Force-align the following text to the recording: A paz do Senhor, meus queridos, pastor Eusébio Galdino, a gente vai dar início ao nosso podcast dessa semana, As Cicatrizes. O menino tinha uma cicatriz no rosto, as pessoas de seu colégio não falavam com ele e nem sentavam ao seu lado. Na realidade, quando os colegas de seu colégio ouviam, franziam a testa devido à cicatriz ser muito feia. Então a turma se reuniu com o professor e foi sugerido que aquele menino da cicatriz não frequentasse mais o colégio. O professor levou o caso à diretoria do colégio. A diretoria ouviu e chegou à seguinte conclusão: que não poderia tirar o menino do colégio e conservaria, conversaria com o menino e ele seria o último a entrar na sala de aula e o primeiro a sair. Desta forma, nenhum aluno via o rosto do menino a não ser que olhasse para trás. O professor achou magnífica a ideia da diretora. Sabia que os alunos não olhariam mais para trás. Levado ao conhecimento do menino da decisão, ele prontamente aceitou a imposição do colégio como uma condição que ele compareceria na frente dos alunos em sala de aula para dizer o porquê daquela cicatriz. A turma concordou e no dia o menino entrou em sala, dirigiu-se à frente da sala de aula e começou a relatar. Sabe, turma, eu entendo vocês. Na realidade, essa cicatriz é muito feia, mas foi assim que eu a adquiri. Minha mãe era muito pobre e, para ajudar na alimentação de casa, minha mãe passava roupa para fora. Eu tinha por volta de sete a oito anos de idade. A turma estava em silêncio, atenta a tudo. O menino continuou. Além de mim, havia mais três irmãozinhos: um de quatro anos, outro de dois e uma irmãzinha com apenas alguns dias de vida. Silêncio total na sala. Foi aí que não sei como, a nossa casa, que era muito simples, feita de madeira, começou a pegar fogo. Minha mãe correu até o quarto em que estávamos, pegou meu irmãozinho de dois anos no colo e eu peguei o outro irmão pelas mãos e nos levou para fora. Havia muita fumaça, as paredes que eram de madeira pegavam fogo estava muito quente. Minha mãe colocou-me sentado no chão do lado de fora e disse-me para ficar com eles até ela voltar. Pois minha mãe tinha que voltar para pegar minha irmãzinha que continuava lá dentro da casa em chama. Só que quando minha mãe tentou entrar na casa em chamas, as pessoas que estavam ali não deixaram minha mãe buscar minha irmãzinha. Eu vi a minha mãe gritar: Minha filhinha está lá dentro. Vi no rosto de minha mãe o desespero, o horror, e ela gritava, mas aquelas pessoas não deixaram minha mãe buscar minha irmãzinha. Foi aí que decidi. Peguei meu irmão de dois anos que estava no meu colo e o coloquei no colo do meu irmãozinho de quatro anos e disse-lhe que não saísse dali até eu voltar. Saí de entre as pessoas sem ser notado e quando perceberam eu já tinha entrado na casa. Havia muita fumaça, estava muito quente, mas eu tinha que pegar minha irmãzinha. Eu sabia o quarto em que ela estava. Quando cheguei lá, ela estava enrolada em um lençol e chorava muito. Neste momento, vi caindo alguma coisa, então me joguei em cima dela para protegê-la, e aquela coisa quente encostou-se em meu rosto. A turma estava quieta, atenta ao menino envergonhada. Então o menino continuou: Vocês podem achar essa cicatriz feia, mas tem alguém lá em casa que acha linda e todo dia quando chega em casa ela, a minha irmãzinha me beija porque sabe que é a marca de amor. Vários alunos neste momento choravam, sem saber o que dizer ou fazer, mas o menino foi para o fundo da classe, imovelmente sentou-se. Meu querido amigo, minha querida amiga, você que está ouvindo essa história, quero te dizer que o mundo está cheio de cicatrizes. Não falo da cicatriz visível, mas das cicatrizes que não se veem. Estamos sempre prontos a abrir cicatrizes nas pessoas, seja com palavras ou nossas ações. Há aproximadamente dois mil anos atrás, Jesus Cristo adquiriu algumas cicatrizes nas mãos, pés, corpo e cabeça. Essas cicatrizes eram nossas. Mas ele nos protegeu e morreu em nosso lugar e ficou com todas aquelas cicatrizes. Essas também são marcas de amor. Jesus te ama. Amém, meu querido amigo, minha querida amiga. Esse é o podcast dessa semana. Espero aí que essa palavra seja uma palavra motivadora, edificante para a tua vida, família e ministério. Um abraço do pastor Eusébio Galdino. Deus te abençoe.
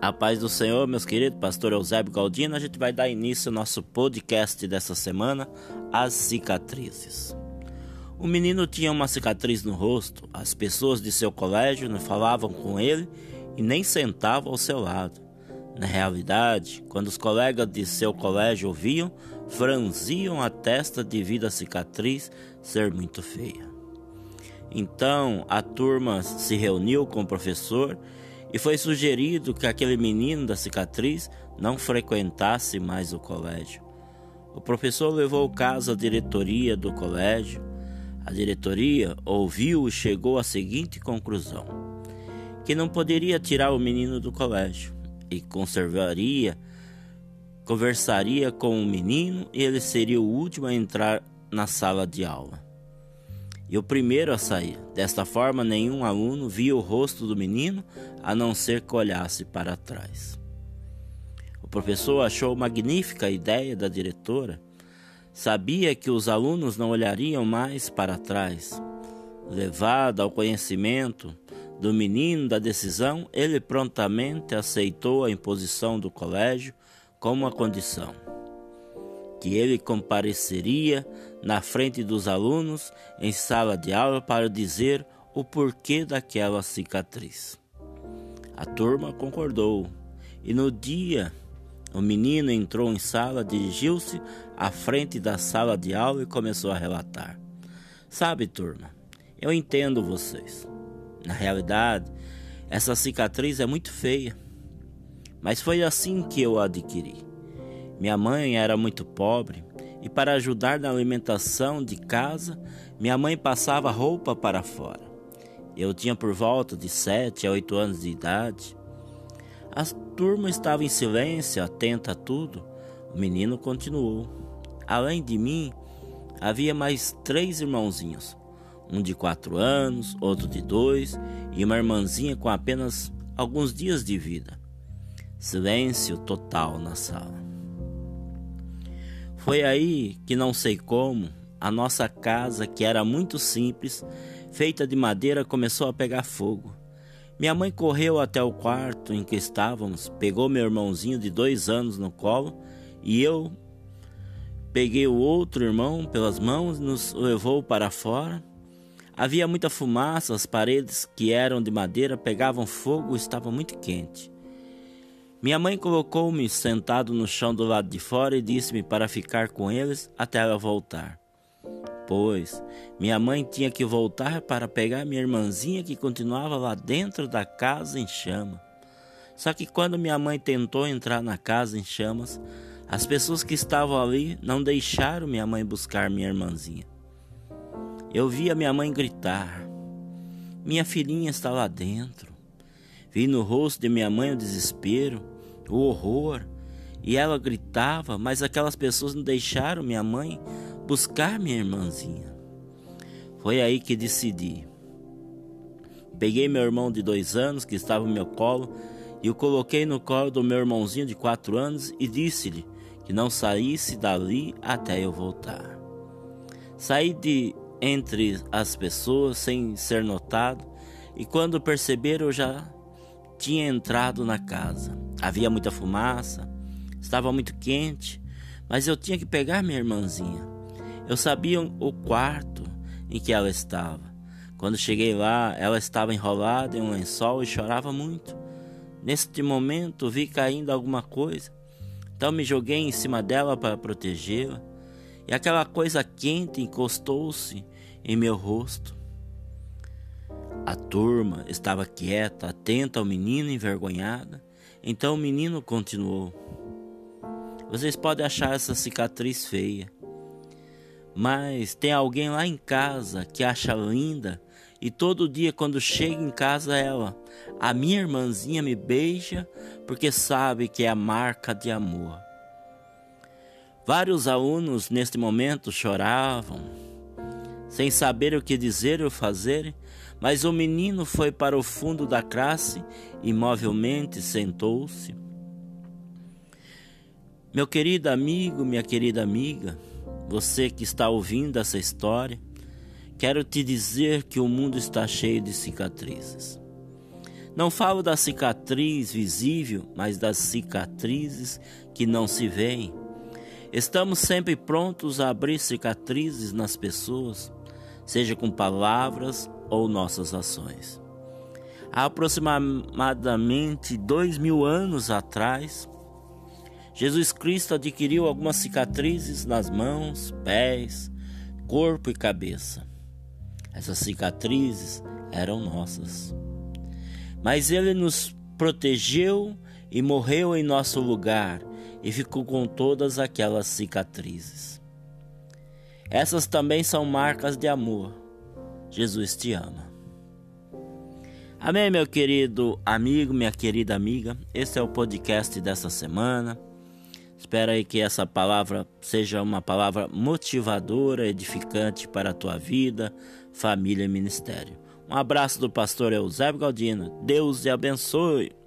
A 0.00 0.12
paz 0.12 0.38
do 0.38 0.48
Senhor, 0.48 0.86
meus 0.86 1.04
queridos, 1.04 1.40
pastor 1.40 1.72
Eusébio 1.72 2.12
Galdino, 2.12 2.54
a 2.54 2.60
gente 2.60 2.78
vai 2.78 2.92
dar 2.92 3.08
início 3.08 3.48
ao 3.48 3.54
nosso 3.54 3.82
podcast 3.82 4.64
dessa 4.68 4.94
semana, 4.94 5.48
As 5.92 6.12
Cicatrizes. 6.12 7.36
O 8.16 8.24
menino 8.28 8.64
tinha 8.64 8.92
uma 8.92 9.08
cicatriz 9.08 9.64
no 9.64 9.74
rosto, 9.74 10.28
as 10.32 10.54
pessoas 10.54 11.02
de 11.02 11.10
seu 11.10 11.32
colégio 11.32 11.88
não 11.88 11.98
falavam 11.98 12.48
com 12.48 12.78
ele 12.78 13.08
e 13.56 13.62
nem 13.62 13.82
sentavam 13.82 14.52
ao 14.52 14.56
seu 14.56 14.78
lado. 14.78 15.20
Na 15.76 15.86
realidade, 15.86 16.84
quando 16.88 17.08
os 17.08 17.18
colegas 17.18 17.66
de 17.66 17.84
seu 17.84 18.14
colégio 18.14 18.68
ouviam, 18.68 19.10
franziam 19.48 20.40
a 20.40 20.48
testa 20.48 21.02
devido 21.02 21.44
à 21.44 21.50
cicatriz 21.50 22.30
ser 22.62 22.94
muito 22.94 23.20
feia. 23.20 23.68
Então 24.70 25.44
a 25.48 25.60
turma 25.60 26.22
se 26.22 26.54
reuniu 26.54 27.04
com 27.04 27.22
o 27.22 27.26
professor 27.26 27.98
e 28.52 28.58
foi 28.58 28.78
sugerido 28.78 29.52
que 29.52 29.66
aquele 29.66 29.96
menino 29.96 30.46
da 30.46 30.56
cicatriz 30.56 31.30
não 31.58 31.76
frequentasse 31.76 32.78
mais 32.78 33.12
o 33.12 33.18
colégio. 33.18 33.82
O 34.54 34.60
professor 34.60 35.10
levou 35.10 35.44
o 35.44 35.50
caso 35.50 35.92
à 35.92 35.94
diretoria 35.94 36.76
do 36.76 36.92
colégio. 36.92 37.62
A 38.24 38.32
diretoria 38.32 39.16
ouviu 39.24 39.86
e 39.86 39.90
chegou 39.90 40.38
à 40.38 40.42
seguinte 40.42 40.98
conclusão: 41.00 41.66
que 42.64 42.74
não 42.74 42.88
poderia 42.88 43.38
tirar 43.38 43.72
o 43.72 43.78
menino 43.78 44.18
do 44.18 44.32
colégio 44.32 44.94
e 45.30 45.40
conservaria, 45.40 46.56
conversaria 47.64 48.50
com 48.50 48.80
o 48.80 48.86
menino 48.86 49.46
e 49.52 49.62
ele 49.62 49.80
seria 49.80 50.20
o 50.20 50.28
último 50.28 50.66
a 50.66 50.74
entrar 50.74 51.22
na 51.50 51.66
sala 51.66 52.06
de 52.06 52.24
aula 52.24 52.67
e 53.68 53.76
o 53.76 53.82
primeiro 53.82 54.32
a 54.32 54.38
sair. 54.38 54.78
Desta 54.94 55.24
forma, 55.24 55.62
nenhum 55.62 56.04
aluno 56.04 56.48
via 56.48 56.74
o 56.74 56.80
rosto 56.80 57.26
do 57.26 57.36
menino 57.36 57.84
a 58.22 58.34
não 58.34 58.54
ser 58.54 58.80
que 58.80 58.96
olhasse 58.96 59.44
para 59.44 59.76
trás. 59.76 60.38
O 61.62 61.68
professor 61.68 62.22
achou 62.22 62.56
magnífica 62.56 63.26
a 63.26 63.30
ideia 63.30 63.76
da 63.76 63.88
diretora. 63.88 64.60
Sabia 65.32 65.94
que 65.94 66.10
os 66.10 66.28
alunos 66.28 66.76
não 66.76 66.90
olhariam 66.90 67.44
mais 67.44 67.90
para 67.90 68.16
trás. 68.16 68.80
Levado 69.50 70.20
ao 70.20 70.30
conhecimento 70.30 71.34
do 71.80 71.92
menino 71.92 72.48
da 72.48 72.58
decisão, 72.58 73.28
ele 73.32 73.60
prontamente 73.60 74.54
aceitou 74.54 75.24
a 75.24 75.30
imposição 75.30 76.00
do 76.00 76.10
colégio 76.10 76.74
como 77.20 77.44
uma 77.44 77.52
condição 77.52 78.14
que 79.40 79.54
ele 79.54 79.78
compareceria 79.78 81.06
na 81.42 81.60
frente 81.60 82.02
dos 82.02 82.26
alunos 82.26 82.92
em 83.20 83.32
sala 83.32 83.76
de 83.76 83.92
aula 83.92 84.20
para 84.20 84.48
dizer 84.48 85.06
o 85.34 85.44
porquê 85.44 86.04
daquela 86.04 86.62
cicatriz. 86.62 87.58
A 88.56 88.64
turma 88.64 89.12
concordou 89.12 89.86
e 90.42 90.52
no 90.52 90.70
dia 90.70 91.32
o 91.94 92.00
menino 92.00 92.50
entrou 92.50 92.92
em 92.92 92.98
sala, 92.98 93.44
dirigiu-se 93.44 94.20
à 94.56 94.70
frente 94.70 95.18
da 95.18 95.38
sala 95.38 95.76
de 95.76 95.94
aula 95.94 96.22
e 96.22 96.26
começou 96.26 96.70
a 96.70 96.78
relatar. 96.78 97.38
Sabe, 98.10 98.46
turma, 98.46 98.90
eu 99.40 99.52
entendo 99.52 100.02
vocês. 100.02 100.66
Na 101.24 101.32
realidade, 101.32 102.10
essa 102.68 102.94
cicatriz 102.94 103.60
é 103.60 103.66
muito 103.66 103.92
feia, 103.92 104.36
mas 105.40 105.60
foi 105.60 105.82
assim 105.82 106.22
que 106.22 106.42
eu 106.42 106.58
a 106.58 106.64
adquiri. 106.64 107.24
Minha 108.00 108.16
mãe 108.16 108.56
era 108.56 108.76
muito 108.76 109.04
pobre 109.04 109.64
e, 110.02 110.08
para 110.08 110.34
ajudar 110.34 110.78
na 110.78 110.90
alimentação 110.90 111.84
de 111.84 111.96
casa, 111.96 112.58
minha 112.98 113.18
mãe 113.18 113.36
passava 113.36 113.90
roupa 113.90 114.34
para 114.34 114.62
fora. 114.62 115.00
Eu 115.76 115.94
tinha 115.94 116.14
por 116.14 116.32
volta 116.32 116.76
de 116.76 116.88
sete 116.88 117.46
a 117.46 117.52
oito 117.52 117.76
anos 117.76 118.00
de 118.00 118.10
idade. 118.10 118.76
A 119.70 119.84
turma 119.84 120.50
estava 120.50 120.82
em 120.82 120.88
silêncio, 120.88 121.62
atenta 121.62 122.12
a 122.12 122.14
tudo. 122.14 122.64
O 123.14 123.18
menino 123.18 123.56
continuou. 123.56 124.28
Além 124.86 125.22
de 125.22 125.38
mim, 125.38 125.72
havia 126.40 126.74
mais 126.74 127.16
três 127.24 127.60
irmãozinhos: 127.60 128.36
um 128.90 129.00
de 129.00 129.14
quatro 129.14 129.56
anos, 129.56 130.16
outro 130.20 130.48
de 130.48 130.60
dois 130.62 131.18
e 131.52 131.64
uma 131.64 131.76
irmãzinha 131.76 132.36
com 132.36 132.48
apenas 132.48 133.12
alguns 133.36 133.72
dias 133.72 134.04
de 134.04 134.18
vida. 134.18 134.58
Silêncio 135.38 136.18
total 136.18 136.78
na 136.78 136.96
sala. 136.96 137.38
Foi 139.48 139.62
aí 139.62 140.18
que 140.26 140.36
não 140.36 140.52
sei 140.52 140.76
como, 140.76 141.30
a 141.58 141.70
nossa 141.70 142.06
casa, 142.06 142.66
que 142.66 142.84
era 142.84 143.02
muito 143.02 143.38
simples, 143.38 144.04
feita 144.52 144.86
de 144.86 144.94
madeira, 144.94 145.42
começou 145.42 145.88
a 145.88 145.92
pegar 145.92 146.22
fogo. 146.22 146.76
Minha 147.40 147.54
mãe 147.54 147.70
correu 147.70 148.20
até 148.20 148.42
o 148.42 148.52
quarto 148.52 149.14
em 149.14 149.24
que 149.24 149.36
estávamos, 149.36 150.10
pegou 150.18 150.50
meu 150.50 150.64
irmãozinho 150.64 151.18
de 151.18 151.30
dois 151.30 151.70
anos 151.70 151.96
no 151.96 152.10
colo 152.10 152.60
e 153.02 153.22
eu 153.22 153.50
peguei 154.70 155.06
o 155.06 155.14
outro 155.14 155.64
irmão 155.64 156.04
pelas 156.04 156.38
mãos 156.38 156.78
e 156.78 156.82
nos 156.82 157.14
levou 157.14 157.62
para 157.62 157.90
fora. 157.90 158.44
Havia 159.16 159.48
muita 159.48 159.70
fumaça, 159.70 160.34
as 160.34 160.44
paredes 160.44 161.08
que 161.16 161.32
eram 161.32 161.62
de 161.62 161.70
madeira 161.70 162.18
pegavam 162.18 162.66
fogo 162.66 163.16
estava 163.16 163.50
muito 163.50 163.78
quente. 163.78 164.30
Minha 165.40 165.58
mãe 165.58 165.78
colocou-me 165.78 166.48
sentado 166.48 167.14
no 167.14 167.26
chão 167.26 167.54
do 167.54 167.62
lado 167.62 167.88
de 167.88 168.00
fora 168.00 168.36
e 168.36 168.42
disse-me 168.42 168.82
para 168.82 169.06
ficar 169.06 169.50
com 169.50 169.70
eles 169.70 170.10
até 170.18 170.38
ela 170.38 170.58
voltar. 170.58 171.16
Pois 172.08 172.60
minha 172.98 173.20
mãe 173.20 173.44
tinha 173.44 173.70
que 173.70 173.84
voltar 173.84 174.40
para 174.40 174.66
pegar 174.66 175.04
minha 175.04 175.20
irmãzinha 175.20 175.84
que 175.84 175.94
continuava 175.94 176.56
lá 176.56 176.74
dentro 176.74 177.28
da 177.28 177.44
casa 177.44 178.00
em 178.00 178.06
chama. 178.06 178.60
Só 179.36 179.52
que 179.52 179.64
quando 179.64 179.96
minha 179.96 180.18
mãe 180.18 180.40
tentou 180.40 180.88
entrar 180.88 181.22
na 181.22 181.38
casa 181.38 181.78
em 181.78 181.84
chamas, 181.84 182.40
as 182.88 183.06
pessoas 183.06 183.44
que 183.44 183.54
estavam 183.54 184.02
ali 184.02 184.36
não 184.42 184.60
deixaram 184.60 185.28
minha 185.28 185.46
mãe 185.46 185.64
buscar 185.64 186.10
minha 186.10 186.26
irmãzinha. 186.26 186.84
Eu 188.12 188.28
vi 188.28 188.50
a 188.50 188.56
minha 188.56 188.72
mãe 188.72 188.92
gritar: 188.92 189.62
Minha 190.64 190.84
filhinha 190.84 191.30
está 191.30 191.50
lá 191.50 191.68
dentro. 191.68 192.27
Vi 193.18 193.26
no 193.26 193.42
rosto 193.42 193.80
de 193.80 193.88
minha 193.88 194.08
mãe 194.08 194.30
o 194.30 194.36
desespero, 194.36 195.20
o 195.68 195.76
horror, 195.78 196.46
e 197.02 197.16
ela 197.16 197.36
gritava, 197.36 198.16
mas 198.16 198.44
aquelas 198.44 198.76
pessoas 198.76 199.12
não 199.12 199.24
deixaram 199.24 199.82
minha 199.82 200.04
mãe 200.04 200.40
buscar 200.86 201.36
minha 201.36 201.56
irmãzinha. 201.56 202.32
Foi 203.38 203.60
aí 203.60 203.80
que 203.80 203.96
decidi. 203.96 204.68
Peguei 206.16 206.46
meu 206.46 206.62
irmão 206.62 206.92
de 206.92 207.02
dois 207.02 207.34
anos 207.34 207.64
que 207.64 207.74
estava 207.74 208.06
no 208.06 208.14
meu 208.14 208.24
colo 208.24 208.72
e 209.20 209.28
o 209.28 209.34
coloquei 209.34 209.84
no 209.84 209.98
colo 209.98 210.30
do 210.30 210.44
meu 210.44 210.58
irmãozinho 210.58 211.04
de 211.04 211.16
quatro 211.16 211.58
anos 211.58 211.92
e 211.98 212.06
disse-lhe 212.06 212.64
que 213.04 213.12
não 213.12 213.28
saísse 213.28 213.96
dali 213.96 214.54
até 214.62 215.00
eu 215.00 215.10
voltar. 215.10 215.76
Saí 216.76 217.12
de 217.12 217.52
entre 217.80 218.38
as 218.52 218.76
pessoas 218.76 219.38
sem 219.38 219.74
ser 219.74 220.04
notado 220.04 220.64
e 221.16 221.26
quando 221.26 221.60
perceberam 221.60 222.26
eu 222.26 222.32
já 222.32 222.77
tinha 223.38 223.68
entrado 223.68 224.24
na 224.24 224.38
casa. 224.38 224.98
Havia 225.22 225.48
muita 225.48 225.70
fumaça, 225.70 226.48
estava 227.00 227.32
muito 227.32 227.54
quente, 227.56 228.20
mas 228.68 228.86
eu 228.86 228.96
tinha 228.96 229.16
que 229.16 229.24
pegar 229.24 229.62
minha 229.62 229.78
irmãzinha. 229.78 230.46
Eu 231.08 231.16
sabia 231.16 231.60
o 231.60 231.92
quarto 231.92 232.64
em 233.10 233.18
que 233.18 233.32
ela 233.32 233.48
estava. 233.48 234.12
Quando 234.58 234.76
cheguei 234.76 235.14
lá, 235.14 235.54
ela 235.56 235.78
estava 235.78 236.12
enrolada 236.12 236.76
em 236.76 236.80
um 236.80 236.90
lençol 236.90 237.42
e 237.42 237.46
chorava 237.46 237.92
muito. 237.92 238.36
Neste 239.02 239.40
momento, 239.42 240.10
vi 240.10 240.26
caindo 240.26 240.70
alguma 240.70 241.00
coisa, 241.00 241.52
então 242.16 242.32
me 242.32 242.42
joguei 242.42 242.78
em 242.78 242.90
cima 242.90 243.22
dela 243.22 243.56
para 243.56 243.76
protegê-la, 243.76 244.60
e 245.26 245.32
aquela 245.32 245.64
coisa 245.64 246.02
quente 246.02 246.60
encostou-se 246.60 247.64
em 248.04 248.16
meu 248.16 248.34
rosto. 248.34 248.97
A 250.68 250.74
turma 250.74 251.46
estava 251.48 251.86
quieta, 251.86 252.50
atenta 252.50 252.98
ao 252.98 253.04
menino 253.06 253.48
envergonhada. 253.48 254.44
Então 254.82 255.14
o 255.14 255.16
menino 255.16 255.62
continuou: 255.62 256.30
Vocês 257.70 257.96
podem 257.96 258.26
achar 258.26 258.54
essa 258.54 258.74
cicatriz 258.74 259.46
feia, 259.46 259.90
mas 261.14 261.74
tem 261.74 261.90
alguém 261.90 262.28
lá 262.28 262.46
em 262.46 262.58
casa 262.58 263.24
que 263.24 263.42
acha 263.42 263.72
linda 263.72 264.42
e 264.78 264.90
todo 264.90 265.26
dia 265.26 265.54
quando 265.54 265.80
chega 265.80 266.22
em 266.22 266.28
casa 266.28 266.76
ela, 266.76 267.16
a 267.58 267.72
minha 267.72 268.00
irmãzinha 268.00 268.60
me 268.60 268.74
beija 268.74 269.48
porque 269.86 270.12
sabe 270.12 270.68
que 270.68 270.84
é 270.84 270.88
a 270.88 270.94
marca 270.94 271.54
de 271.54 271.70
amor. 271.70 272.20
Vários 273.86 274.28
alunos 274.28 274.90
neste 274.90 275.16
momento 275.16 275.72
choravam, 275.72 276.60
sem 277.70 277.90
saber 277.90 278.34
o 278.34 278.42
que 278.42 278.58
dizer 278.58 279.00
ou 279.00 279.10
fazer, 279.10 279.74
mas 280.20 280.44
o 280.44 280.52
menino 280.52 281.04
foi 281.04 281.30
para 281.30 281.56
o 281.56 281.62
fundo 281.62 282.06
da 282.06 282.22
classe, 282.22 282.82
imovelmente 283.22 284.20
sentou-se. 284.20 285.14
Meu 287.54 287.66
querido 287.66 288.10
amigo, 288.10 288.64
minha 288.64 288.82
querida 288.82 289.22
amiga, 289.22 289.78
você 290.28 290.68
que 290.68 290.84
está 290.84 291.08
ouvindo 291.08 291.58
essa 291.58 291.78
história, 291.78 292.38
quero 293.16 293.42
te 293.42 293.62
dizer 293.62 294.24
que 294.24 294.38
o 294.38 294.46
mundo 294.46 294.76
está 294.76 295.06
cheio 295.06 295.40
de 295.40 295.52
cicatrizes. 295.52 296.60
Não 297.56 297.70
falo 297.70 298.02
da 298.02 298.16
cicatriz 298.16 299.12
visível, 299.12 299.90
mas 299.96 300.18
das 300.18 300.38
cicatrizes 300.38 301.60
que 301.92 302.06
não 302.06 302.28
se 302.28 302.46
veem. 302.46 302.92
Estamos 303.72 304.20
sempre 304.20 304.54
prontos 304.54 305.20
a 305.20 305.30
abrir 305.30 305.58
cicatrizes 305.58 306.52
nas 306.52 306.76
pessoas, 306.76 307.52
seja 308.08 308.34
com 308.34 308.50
palavras 308.50 309.50
ou 309.68 309.86
nossas 309.86 310.32
ações. 310.32 310.98
Há 311.92 312.06
aproximadamente 312.06 313.98
dois 313.98 314.38
mil 314.38 314.64
anos 314.64 315.10
atrás, 315.10 315.86
Jesus 316.94 317.32
Cristo 317.32 317.74
adquiriu 317.74 318.26
algumas 318.26 318.56
cicatrizes 318.56 319.44
nas 319.44 319.68
mãos, 319.68 320.34
pés, 320.42 321.12
corpo 321.66 322.08
e 322.08 322.14
cabeça. 322.14 322.86
Essas 323.74 323.98
cicatrizes 323.98 325.02
eram 325.30 325.60
nossas. 325.60 326.34
Mas 327.44 327.70
ele 327.70 327.92
nos 327.92 328.34
protegeu 328.56 329.54
e 329.90 330.00
morreu 330.00 330.56
em 330.56 330.62
nosso 330.62 330.98
lugar 330.98 331.60
e 332.02 332.10
ficou 332.10 332.42
com 332.42 332.66
todas 332.66 333.18
aquelas 333.18 333.66
cicatrizes. 333.66 334.80
Essas 336.10 336.46
também 336.46 336.82
são 336.82 337.04
marcas 337.04 337.56
de 337.56 337.68
amor. 337.68 338.12
Jesus 338.90 339.36
te 339.36 339.52
ama. 339.52 339.88
Amém, 341.60 341.90
meu 341.90 342.06
querido 342.06 342.80
amigo, 342.86 343.34
minha 343.34 343.50
querida 343.50 343.94
amiga. 343.94 344.36
Esse 344.54 344.78
é 344.78 344.82
o 344.82 344.88
podcast 344.88 345.60
dessa 345.60 345.90
semana. 345.90 346.58
Espero 347.36 347.72
aí 347.72 347.84
que 347.84 348.00
essa 348.00 348.26
palavra 348.26 348.86
seja 349.00 349.42
uma 349.42 349.60
palavra 349.60 350.08
motivadora, 350.08 351.26
edificante 351.26 352.08
para 352.08 352.30
a 352.30 352.34
tua 352.34 352.58
vida, 352.58 353.12
família 353.52 354.04
e 354.04 354.08
ministério. 354.08 354.78
Um 355.08 355.14
abraço 355.14 355.60
do 355.60 355.70
pastor 355.70 356.12
Eusébio 356.12 356.60
Galdino. 356.60 357.22
Deus 357.24 357.62
te 357.62 357.70
abençoe. 357.70 358.57